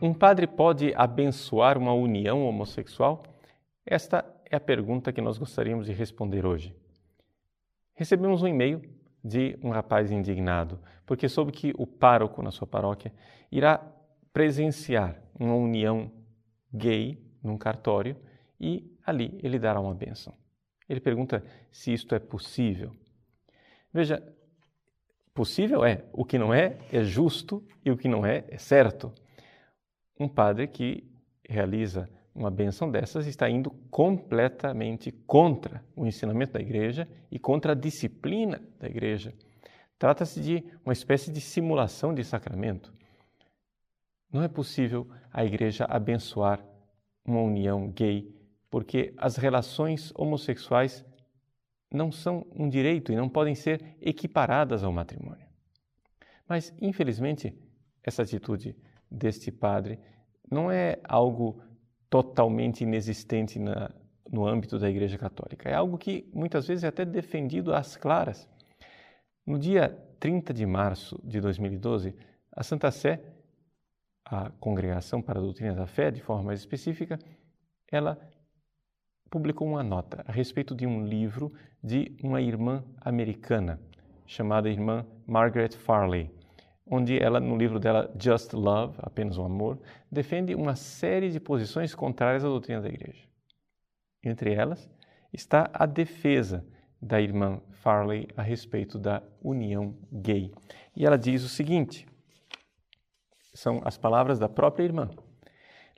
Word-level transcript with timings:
Um 0.00 0.12
padre 0.12 0.46
pode 0.46 0.92
abençoar 0.94 1.78
uma 1.78 1.94
união 1.94 2.46
homossexual? 2.46 3.22
Esta 3.84 4.24
é 4.50 4.56
a 4.56 4.60
pergunta 4.60 5.10
que 5.10 5.22
nós 5.22 5.38
gostaríamos 5.38 5.86
de 5.86 5.92
responder 5.92 6.44
hoje. 6.44 6.76
Recebemos 7.94 8.42
um 8.42 8.46
e-mail 8.46 8.82
de 9.24 9.58
um 9.62 9.70
rapaz 9.70 10.10
indignado, 10.10 10.78
porque 11.06 11.30
soube 11.30 11.50
que 11.50 11.72
o 11.78 11.86
pároco 11.86 12.42
na 12.42 12.50
sua 12.50 12.66
paróquia 12.66 13.10
irá 13.50 13.78
presenciar 14.34 15.18
uma 15.38 15.54
união 15.54 16.12
gay 16.70 17.18
num 17.42 17.56
cartório 17.56 18.16
e 18.60 18.94
ali 19.04 19.40
ele 19.42 19.58
dará 19.58 19.80
uma 19.80 19.94
bênção. 19.94 20.34
Ele 20.86 21.00
pergunta 21.00 21.42
se 21.72 21.94
isto 21.94 22.14
é 22.14 22.18
possível. 22.18 22.92
Veja, 23.90 24.22
possível 25.32 25.82
é, 25.82 26.04
o 26.12 26.22
que 26.22 26.36
não 26.36 26.52
é 26.52 26.76
é 26.92 27.02
justo 27.02 27.66
e 27.82 27.90
o 27.90 27.96
que 27.96 28.08
não 28.08 28.26
é 28.26 28.44
é 28.48 28.58
certo. 28.58 29.10
Um 30.18 30.28
padre 30.28 30.66
que 30.66 31.04
realiza 31.48 32.08
uma 32.34 32.50
benção 32.50 32.90
dessas 32.90 33.26
está 33.26 33.48
indo 33.48 33.70
completamente 33.90 35.10
contra 35.10 35.82
o 35.96 36.06
ensinamento 36.06 36.52
da 36.52 36.60
igreja 36.60 37.08
e 37.30 37.38
contra 37.38 37.72
a 37.72 37.74
disciplina 37.74 38.60
da 38.78 38.86
igreja. 38.86 39.32
Trata-se 39.98 40.40
de 40.40 40.64
uma 40.84 40.92
espécie 40.92 41.32
de 41.32 41.40
simulação 41.40 42.14
de 42.14 42.22
sacramento. 42.22 42.92
Não 44.30 44.42
é 44.42 44.48
possível 44.48 45.08
a 45.32 45.44
igreja 45.44 45.86
abençoar 45.88 46.62
uma 47.24 47.40
união 47.40 47.90
gay, 47.90 48.34
porque 48.70 49.14
as 49.16 49.36
relações 49.36 50.12
homossexuais 50.14 51.04
não 51.90 52.12
são 52.12 52.46
um 52.54 52.68
direito 52.68 53.12
e 53.12 53.16
não 53.16 53.28
podem 53.28 53.54
ser 53.54 53.96
equiparadas 54.00 54.84
ao 54.84 54.92
matrimônio. 54.92 55.46
Mas, 56.46 56.74
infelizmente, 56.80 57.56
essa 58.02 58.22
atitude 58.22 58.76
deste 59.10 59.50
padre 59.50 59.98
não 60.50 60.70
é 60.70 60.98
algo 61.04 61.60
totalmente 62.08 62.82
inexistente 62.82 63.58
na, 63.58 63.90
no 64.30 64.46
âmbito 64.46 64.78
da 64.78 64.88
Igreja 64.88 65.18
Católica. 65.18 65.68
É 65.68 65.74
algo 65.74 65.98
que 65.98 66.28
muitas 66.32 66.66
vezes 66.66 66.84
é 66.84 66.88
até 66.88 67.04
defendido 67.04 67.74
às 67.74 67.96
claras. 67.96 68.48
No 69.44 69.58
dia 69.58 69.88
30 70.18 70.52
de 70.52 70.66
março 70.66 71.20
de 71.22 71.40
2012, 71.40 72.14
a 72.52 72.62
Santa 72.62 72.90
Sé, 72.90 73.22
a 74.24 74.50
Congregação 74.58 75.22
para 75.22 75.38
a 75.38 75.42
Doutrina 75.42 75.74
da 75.74 75.86
Fé, 75.86 76.10
de 76.10 76.20
forma 76.20 76.44
mais 76.44 76.60
específica, 76.60 77.18
ela 77.90 78.18
publicou 79.30 79.68
uma 79.68 79.82
nota 79.82 80.24
a 80.26 80.32
respeito 80.32 80.74
de 80.74 80.86
um 80.86 81.04
livro 81.04 81.52
de 81.82 82.16
uma 82.22 82.40
irmã 82.40 82.84
americana 83.00 83.80
chamada 84.26 84.68
irmã 84.68 85.06
Margaret 85.26 85.70
Farley 85.70 86.30
onde 86.86 87.18
ela, 87.18 87.40
no 87.40 87.56
livro 87.56 87.80
dela 87.80 88.10
Just 88.18 88.52
Love, 88.52 88.96
apenas 88.98 89.36
o 89.36 89.42
amor, 89.42 89.78
defende 90.10 90.54
uma 90.54 90.76
série 90.76 91.30
de 91.30 91.40
posições 91.40 91.94
contrárias 91.94 92.44
à 92.44 92.48
doutrina 92.48 92.80
da 92.80 92.88
igreja. 92.88 93.24
Entre 94.22 94.54
elas 94.54 94.88
está 95.32 95.68
a 95.72 95.84
defesa 95.84 96.64
da 97.00 97.20
irmã 97.20 97.60
Farley 97.70 98.28
a 98.36 98.42
respeito 98.42 98.98
da 98.98 99.22
união 99.42 99.94
gay. 100.12 100.52
E 100.94 101.04
ela 101.04 101.18
diz 101.18 101.42
o 101.42 101.48
seguinte: 101.48 102.06
são 103.52 103.80
as 103.84 103.96
palavras 103.96 104.38
da 104.38 104.48
própria 104.48 104.84
irmã. 104.84 105.10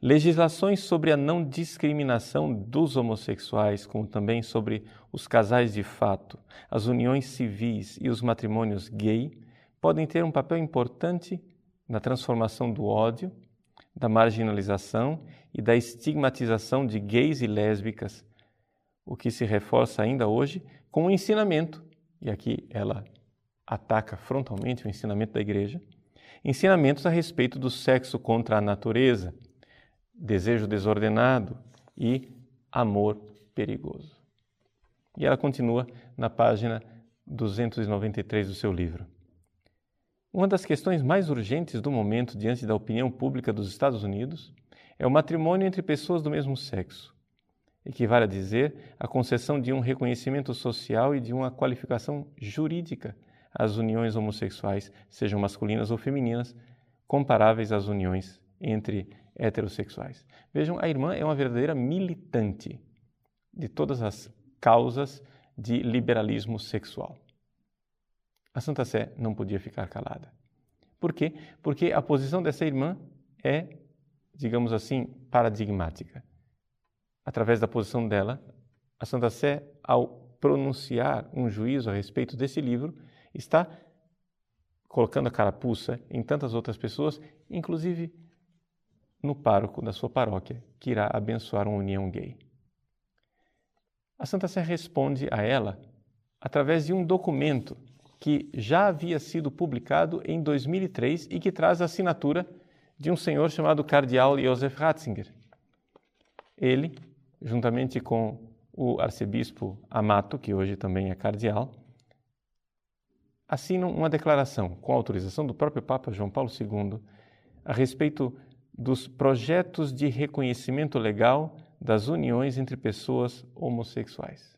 Legislações 0.01 0.81
sobre 0.81 1.11
a 1.11 1.17
não 1.17 1.45
discriminação 1.45 2.55
dos 2.55 2.97
homossexuais, 2.97 3.85
como 3.85 4.07
também 4.07 4.43
sobre 4.43 4.85
os 5.11 5.27
casais 5.27 5.75
de 5.75 5.83
fato, 5.83 6.39
as 6.71 6.87
uniões 6.87 7.27
civis 7.27 7.99
e 8.01 8.09
os 8.09 8.23
matrimônios 8.23 8.89
gay, 8.89 9.37
podem 9.81 10.07
ter 10.07 10.25
um 10.25 10.31
papel 10.31 10.59
importante 10.59 11.43
na 11.89 12.01
transformação 12.01 12.73
do 12.73 12.85
ódio, 12.85 13.33
da 13.95 14.09
marginalização 14.09 15.25
e 15.53 15.63
da 15.63 15.75
estigmatização 15.75 16.87
de 16.87 17.01
gays 17.01 17.41
e 17.41 17.47
lésbicas, 17.47 18.25
o 19.05 19.17
que 19.17 19.31
se 19.31 19.45
reforça 19.45 20.03
ainda 20.03 20.29
hoje 20.29 20.63
com 20.91 21.07
o 21.07 21.11
ensinamento, 21.11 21.83
e 22.21 22.31
aqui 22.31 22.67
ela 22.71 23.05
ataca 23.67 24.17
frontalmente 24.17 24.87
o 24.87 24.89
ensinamento 24.89 25.33
da 25.33 25.41
igreja, 25.41 25.81
ensinamentos 26.45 27.07
a 27.07 27.11
respeito 27.11 27.59
do 27.59 27.71
sexo 27.71 28.19
contra 28.19 28.59
a 28.59 28.61
natureza, 28.61 29.35
desejo 30.15 30.67
desordenado 30.67 31.57
e 31.97 32.33
amor 32.71 33.17
perigoso. 33.55 34.17
E 35.17 35.27
ela 35.27 35.37
continua 35.37 35.87
na 36.17 36.31
página 36.31 36.83
293 37.27 38.49
do 38.49 38.55
seu 38.55 38.73
livro. 38.73 39.07
Uma 40.31 40.47
das 40.47 40.67
questões 40.67 41.03
mais 41.03 41.31
urgentes 41.31 41.81
do 41.81 41.91
momento 41.91 42.37
diante 42.37 42.67
da 42.67 42.75
opinião 42.75 43.11
pública 43.11 43.51
dos 43.51 43.67
Estados 43.67 44.05
Unidos 44.05 44.53
é 44.99 45.07
o 45.07 45.11
matrimônio 45.11 45.67
entre 45.67 45.81
pessoas 45.81 46.23
do 46.23 46.31
mesmo 46.31 46.55
sexo. 46.55 47.17
Equivale 47.85 48.25
a 48.25 48.29
dizer 48.29 48.95
a 49.01 49.09
concessão 49.09 49.59
de 49.59 49.73
um 49.73 49.81
reconhecimento 49.81 50.53
social 50.53 51.15
e 51.15 51.21
de 51.21 51.33
uma 51.33 51.51
qualificação 51.51 52.27
jurídica 52.37 53.17
às 53.55 53.79
uniões 53.79 54.17
homossexuais, 54.17 54.93
sejam 55.09 55.41
masculinas 55.41 55.91
ou 55.91 55.97
femininas, 55.97 56.55
comparáveis 57.07 57.73
às 57.73 57.89
uniões 57.89 58.39
entre 58.61 59.09
heterossexuais. 59.35 60.27
Vejam, 60.53 60.79
a 60.79 60.87
irmã 60.87 61.15
é 61.15 61.25
uma 61.25 61.35
verdadeira 61.35 61.75
militante 61.75 62.79
de 63.51 63.67
todas 63.67 64.03
as 64.03 64.31
causas 64.61 65.23
de 65.57 65.79
liberalismo 65.79 66.59
sexual. 66.59 67.17
A 68.59 68.61
Santa 68.61 68.85
Sé 68.85 69.13
não 69.17 69.37
podia 69.37 69.61
ficar 69.61 69.87
calada. 69.87 70.35
Por 70.99 71.13
quê? 71.13 71.33
Porque 71.63 71.93
a 71.93 72.03
posição 72.03 72.43
dessa 72.43 72.67
irmã 72.67 72.99
é, 73.41 73.79
digamos 74.35 74.73
assim, 74.73 75.05
paradigmática. 75.31 76.25
Através 77.25 77.61
da 77.61 77.69
posição 77.69 78.09
dela, 78.09 78.45
a 78.99 79.07
Santa 79.07 79.31
Sé, 79.31 79.63
ao 79.81 80.09
pronunciar 80.41 81.31
um 81.33 81.49
juízo 81.49 81.89
a 81.89 81.95
respeito 81.95 82.37
desse 82.37 82.61
livro, 82.61 82.99
está 83.33 83.65
colocando 84.89 85.29
a 85.29 85.31
carapuça 85.31 86.01
em 86.11 86.21
tantas 86.21 86.53
outras 86.53 86.77
pessoas, 86.77 87.21
inclusive 87.49 88.13
no 89.23 89.37
pároco 89.37 89.81
da 89.81 89.93
sua 89.93 90.11
paróquia, 90.11 90.65
que 90.81 90.91
irá 90.91 91.09
abençoar 91.13 91.69
uma 91.69 91.79
união 91.79 92.11
gay. 92.11 92.37
A 94.19 94.27
Santa 94.27 94.49
Sé 94.49 94.63
responde 94.63 95.29
a 95.31 95.43
ela 95.43 95.81
através 96.41 96.87
de 96.87 96.93
um 96.93 97.07
documento 97.07 97.77
que 98.19 98.49
já 98.55 98.89
havia 98.89 99.19
sido 99.19 99.51
publicado 99.51 100.21
em 100.25 100.43
2003 100.43 101.29
e 101.31 101.39
que 101.39 101.53
traz 101.53 101.81
a 101.81 101.85
assinatura 101.85 102.47
de 102.99 103.11
um 103.11 103.17
senhor 103.17 103.51
chamado 103.51 103.85
Cardeal 103.85 104.39
Josef 104.39 104.77
Ratzinger. 104.77 105.33
Ele, 106.57 106.99
juntamente 107.41 108.01
com 108.01 108.49
o 108.73 109.01
arcebispo 109.01 109.79
Amato, 109.89 110.39
que 110.39 110.53
hoje 110.53 110.77
também 110.77 111.11
é 111.11 111.15
cardeal, 111.15 111.73
assinam 113.47 113.91
uma 113.91 114.11
declaração 114.11 114.71
com 114.77 114.93
autorização 114.93 115.47
do 115.47 115.55
próprio 115.55 115.83
Papa 115.83 116.13
João 116.13 116.29
Paulo 116.29 116.51
II 116.51 117.01
a 117.65 117.73
respeito 117.73 118.37
dos 118.77 119.09
projetos 119.09 119.93
de 119.93 120.09
reconhecimento 120.09 120.99
legal 120.99 121.57
das 121.81 122.09
uniões 122.09 122.59
entre 122.59 122.77
pessoas 122.77 123.45
homossexuais. 123.55 124.57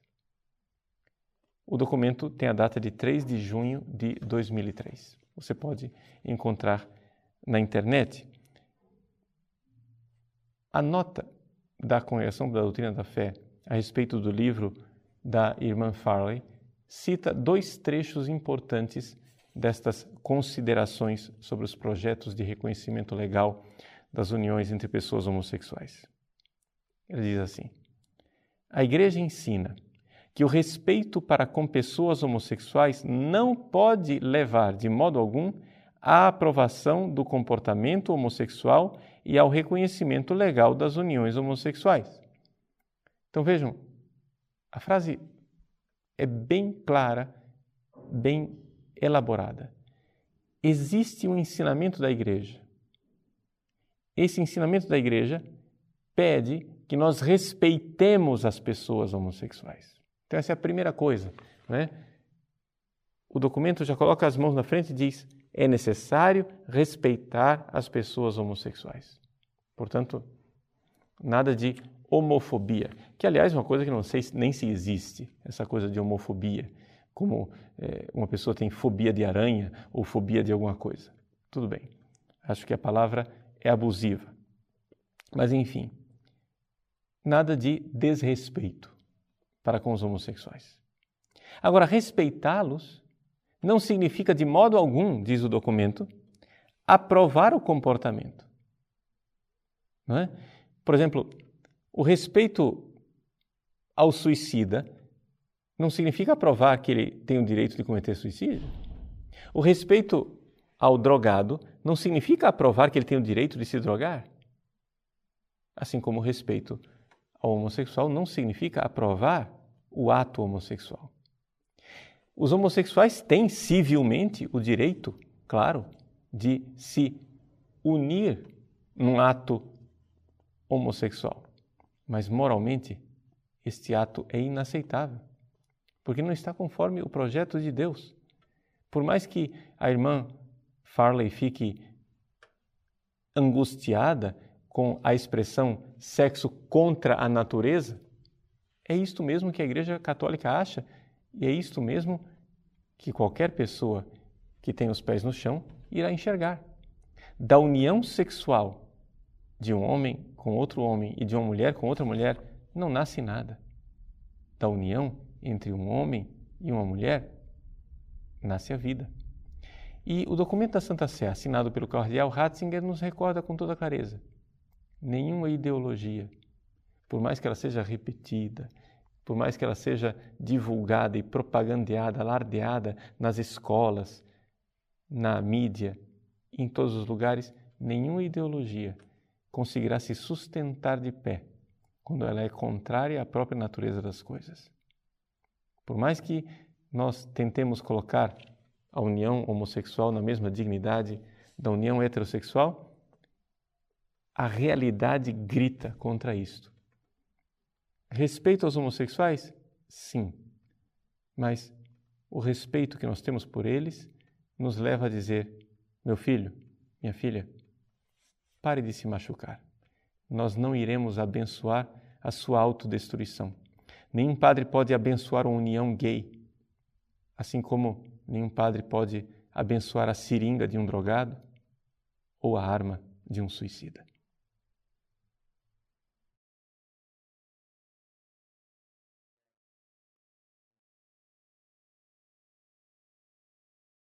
O 1.70 1.76
documento 1.76 2.28
tem 2.28 2.48
a 2.48 2.52
data 2.52 2.80
de 2.80 2.90
3 2.90 3.24
de 3.24 3.38
junho 3.38 3.80
de 3.86 4.14
2003. 4.14 5.16
Você 5.36 5.54
pode 5.54 5.92
encontrar 6.24 6.84
na 7.46 7.60
internet. 7.60 8.26
A 10.72 10.82
nota 10.82 11.24
da 11.78 12.00
Congregação 12.00 12.50
da 12.50 12.60
Doutrina 12.60 12.90
da 12.90 13.04
Fé 13.04 13.34
a 13.64 13.76
respeito 13.76 14.18
do 14.18 14.32
livro 14.32 14.74
da 15.24 15.56
irmã 15.60 15.92
Farley 15.92 16.42
cita 16.88 17.32
dois 17.32 17.76
trechos 17.76 18.28
importantes 18.28 19.16
destas 19.54 20.04
considerações 20.24 21.30
sobre 21.38 21.64
os 21.64 21.76
projetos 21.76 22.34
de 22.34 22.42
reconhecimento 22.42 23.14
legal 23.14 23.64
das 24.12 24.32
uniões 24.32 24.72
entre 24.72 24.88
pessoas 24.88 25.28
homossexuais. 25.28 26.04
Ele 27.08 27.22
diz 27.22 27.38
assim: 27.38 27.70
A 28.68 28.82
Igreja 28.82 29.20
ensina 29.20 29.76
que 30.34 30.44
o 30.44 30.48
respeito 30.48 31.20
para 31.20 31.46
com 31.46 31.66
pessoas 31.66 32.22
homossexuais 32.22 33.04
não 33.04 33.54
pode 33.54 34.18
levar, 34.20 34.74
de 34.74 34.88
modo 34.88 35.18
algum, 35.18 35.52
à 36.00 36.28
aprovação 36.28 37.10
do 37.10 37.24
comportamento 37.24 38.12
homossexual 38.12 38.98
e 39.24 39.38
ao 39.38 39.48
reconhecimento 39.48 40.32
legal 40.32 40.74
das 40.74 40.96
uniões 40.96 41.36
homossexuais. 41.36 42.20
Então 43.28 43.42
vejam, 43.44 43.76
a 44.72 44.80
frase 44.80 45.20
é 46.16 46.26
bem 46.26 46.72
clara, 46.72 47.34
bem 48.10 48.58
elaborada. 49.00 49.74
Existe 50.62 51.26
um 51.26 51.36
ensinamento 51.36 52.00
da 52.00 52.10
igreja. 52.10 52.60
Esse 54.16 54.40
ensinamento 54.40 54.88
da 54.88 54.98
igreja 54.98 55.42
pede 56.14 56.66
que 56.86 56.96
nós 56.96 57.20
respeitemos 57.20 58.44
as 58.44 58.60
pessoas 58.60 59.14
homossexuais. 59.14 59.99
Então, 60.30 60.38
essa 60.38 60.52
é 60.52 60.54
a 60.54 60.56
primeira 60.56 60.92
coisa. 60.92 61.34
Né? 61.68 61.90
O 63.28 63.40
documento 63.40 63.84
já 63.84 63.96
coloca 63.96 64.24
as 64.24 64.36
mãos 64.36 64.54
na 64.54 64.62
frente 64.62 64.90
e 64.90 64.94
diz: 64.94 65.26
é 65.52 65.66
necessário 65.66 66.46
respeitar 66.68 67.68
as 67.72 67.88
pessoas 67.88 68.38
homossexuais. 68.38 69.18
Portanto, 69.74 70.22
nada 71.20 71.56
de 71.56 71.74
homofobia, 72.08 72.90
que 73.18 73.26
aliás 73.26 73.52
é 73.52 73.56
uma 73.56 73.64
coisa 73.64 73.84
que 73.84 73.90
não 73.90 74.04
sei 74.04 74.20
nem 74.32 74.52
se 74.52 74.68
existe, 74.68 75.28
essa 75.44 75.66
coisa 75.66 75.90
de 75.90 75.98
homofobia, 75.98 76.70
como 77.12 77.50
é, 77.76 78.06
uma 78.14 78.28
pessoa 78.28 78.54
tem 78.54 78.70
fobia 78.70 79.12
de 79.12 79.24
aranha 79.24 79.72
ou 79.92 80.04
fobia 80.04 80.44
de 80.44 80.52
alguma 80.52 80.76
coisa. 80.76 81.12
Tudo 81.50 81.66
bem, 81.66 81.90
acho 82.44 82.64
que 82.64 82.72
a 82.72 82.78
palavra 82.78 83.26
é 83.60 83.68
abusiva. 83.68 84.32
Mas 85.34 85.52
enfim, 85.52 85.90
nada 87.24 87.56
de 87.56 87.80
desrespeito 87.92 88.99
para 89.62 89.80
com 89.80 89.92
os 89.92 90.02
homossexuais. 90.02 90.78
Agora, 91.62 91.84
respeitá-los 91.84 93.02
não 93.62 93.78
significa 93.78 94.34
de 94.34 94.44
modo 94.44 94.76
algum, 94.76 95.22
diz 95.22 95.42
o 95.42 95.48
documento, 95.48 96.08
aprovar 96.86 97.54
o 97.54 97.60
comportamento. 97.60 98.44
Não 100.06 100.18
é? 100.18 100.30
Por 100.84 100.94
exemplo, 100.94 101.28
o 101.92 102.02
respeito 102.02 102.84
ao 103.94 104.10
suicida 104.10 104.86
não 105.78 105.90
significa 105.90 106.32
aprovar 106.32 106.76
que 106.78 106.90
ele 106.90 107.10
tem 107.10 107.38
o 107.38 107.44
direito 107.44 107.76
de 107.76 107.84
cometer 107.84 108.14
suicídio. 108.14 108.62
O 109.52 109.60
respeito 109.60 110.38
ao 110.78 110.96
drogado 110.96 111.60
não 111.84 111.94
significa 111.94 112.48
aprovar 112.48 112.90
que 112.90 112.98
ele 112.98 113.04
tem 113.04 113.18
o 113.18 113.22
direito 113.22 113.58
de 113.58 113.64
se 113.64 113.78
drogar. 113.78 114.26
Assim 115.76 116.00
como 116.00 116.18
o 116.18 116.22
respeito 116.22 116.80
homossexual 117.48 118.08
não 118.08 118.26
significa 118.26 118.80
aprovar 118.80 119.50
o 119.90 120.10
ato 120.10 120.42
homossexual. 120.42 121.10
Os 122.36 122.52
homossexuais 122.52 123.20
têm 123.20 123.48
civilmente 123.48 124.48
o 124.52 124.60
direito, 124.60 125.18
claro, 125.46 125.84
de 126.32 126.62
se 126.76 127.20
unir 127.82 128.46
num 128.94 129.20
ato 129.20 129.62
homossexual. 130.68 131.42
Mas 132.06 132.28
moralmente, 132.28 132.98
este 133.64 133.94
ato 133.94 134.26
é 134.28 134.40
inaceitável, 134.40 135.20
porque 136.04 136.22
não 136.22 136.32
está 136.32 136.54
conforme 136.54 137.02
o 137.02 137.08
projeto 137.08 137.60
de 137.60 137.70
Deus. 137.70 138.14
Por 138.90 139.02
mais 139.02 139.26
que 139.26 139.52
a 139.78 139.90
irmã 139.90 140.26
Farley 140.82 141.30
fique 141.30 141.84
angustiada 143.34 144.36
com 144.70 145.00
a 145.02 145.12
expressão 145.12 145.82
sexo 145.98 146.48
contra 146.48 147.16
a 147.16 147.28
natureza, 147.28 148.00
é 148.88 148.96
isto 148.96 149.22
mesmo 149.22 149.52
que 149.52 149.60
a 149.60 149.64
Igreja 149.64 149.98
Católica 149.98 150.50
acha 150.50 150.84
e 151.34 151.44
é 151.44 151.50
isto 151.50 151.82
mesmo 151.82 152.24
que 152.96 153.12
qualquer 153.12 153.50
pessoa 153.50 154.06
que 154.62 154.72
tem 154.72 154.88
os 154.88 155.00
pés 155.00 155.24
no 155.24 155.32
chão 155.32 155.64
irá 155.90 156.12
enxergar. 156.12 156.62
Da 157.38 157.58
união 157.58 158.02
sexual 158.02 158.88
de 159.58 159.74
um 159.74 159.82
homem 159.82 160.32
com 160.36 160.56
outro 160.56 160.82
homem 160.82 161.14
e 161.18 161.24
de 161.24 161.36
uma 161.36 161.44
mulher 161.44 161.74
com 161.74 161.88
outra 161.88 162.04
mulher 162.04 162.38
não 162.74 162.88
nasce 162.88 163.20
nada. 163.20 163.58
Da 164.58 164.68
união 164.68 165.16
entre 165.42 165.72
um 165.72 165.90
homem 165.90 166.28
e 166.60 166.70
uma 166.70 166.84
mulher 166.84 167.28
nasce 168.42 168.72
a 168.72 168.76
vida. 168.76 169.10
E 170.06 170.24
o 170.28 170.36
documento 170.36 170.72
da 170.72 170.80
Santa 170.80 171.08
Sé, 171.08 171.28
assinado 171.28 171.70
pelo 171.72 171.88
cardeal 171.88 172.28
Ratzinger, 172.28 172.82
nos 172.82 173.00
recorda 173.00 173.42
com 173.42 173.56
toda 173.56 173.76
clareza: 173.76 174.20
nenhuma 175.00 175.48
ideologia, 175.48 176.28
por 177.08 177.20
mais 177.20 177.40
que 177.40 177.46
ela 177.46 177.54
seja 177.54 177.82
repetida, 177.82 178.68
por 179.24 179.36
mais 179.36 179.56
que 179.56 179.64
ela 179.64 179.74
seja 179.74 180.16
divulgada 180.38 181.16
e 181.16 181.22
propagandeada, 181.22 182.20
alardeada 182.20 182.96
nas 183.18 183.38
escolas, 183.38 184.24
na 185.08 185.40
mídia, 185.40 185.98
em 186.52 186.68
todos 186.68 186.94
os 186.94 187.06
lugares, 187.06 187.52
nenhuma 187.78 188.22
ideologia 188.22 188.96
conseguirá 189.50 189.98
se 189.98 190.14
sustentar 190.14 191.00
de 191.00 191.10
pé 191.10 191.42
quando 192.04 192.24
ela 192.24 192.42
é 192.42 192.48
contrária 192.48 193.20
à 193.20 193.26
própria 193.26 193.58
natureza 193.58 194.02
das 194.02 194.22
coisas. 194.22 194.70
Por 195.86 195.96
mais 195.96 196.20
que 196.20 196.44
nós 196.92 197.24
tentemos 197.26 197.80
colocar 197.80 198.36
a 198.92 199.00
união 199.00 199.44
homossexual 199.46 200.10
na 200.10 200.20
mesma 200.20 200.50
dignidade 200.50 201.20
da 201.58 201.70
união 201.70 202.02
heterossexual, 202.02 202.89
a 204.34 204.46
realidade 204.46 205.32
grita 205.32 205.94
contra 205.98 206.34
isto. 206.34 206.72
Respeito 208.10 208.64
aos 208.64 208.76
homossexuais? 208.76 209.52
Sim. 209.88 210.32
Mas 211.36 211.72
o 212.28 212.38
respeito 212.38 212.98
que 212.98 213.06
nós 213.06 213.20
temos 213.20 213.44
por 213.44 213.66
eles 213.66 214.08
nos 214.58 214.78
leva 214.78 215.06
a 215.06 215.08
dizer: 215.08 215.68
meu 216.04 216.16
filho, 216.16 216.52
minha 217.02 217.14
filha, 217.14 217.48
pare 218.60 218.82
de 218.82 218.92
se 218.92 219.06
machucar. 219.06 219.62
Nós 220.28 220.54
não 220.56 220.74
iremos 220.76 221.18
abençoar 221.18 221.88
a 222.22 222.30
sua 222.30 222.60
autodestruição. 222.60 223.54
Nenhum 224.12 224.36
padre 224.36 224.64
pode 224.64 224.92
abençoar 224.92 225.46
uma 225.46 225.56
união 225.56 225.94
gay, 225.94 226.44
assim 227.36 227.62
como 227.62 228.04
nenhum 228.26 228.48
padre 228.48 228.82
pode 228.82 229.26
abençoar 229.52 230.08
a 230.08 230.14
seringa 230.14 230.66
de 230.68 230.78
um 230.78 230.84
drogado 230.84 231.36
ou 232.40 232.56
a 232.56 232.64
arma 232.64 233.00
de 233.28 233.40
um 233.40 233.48
suicida. 233.48 234.09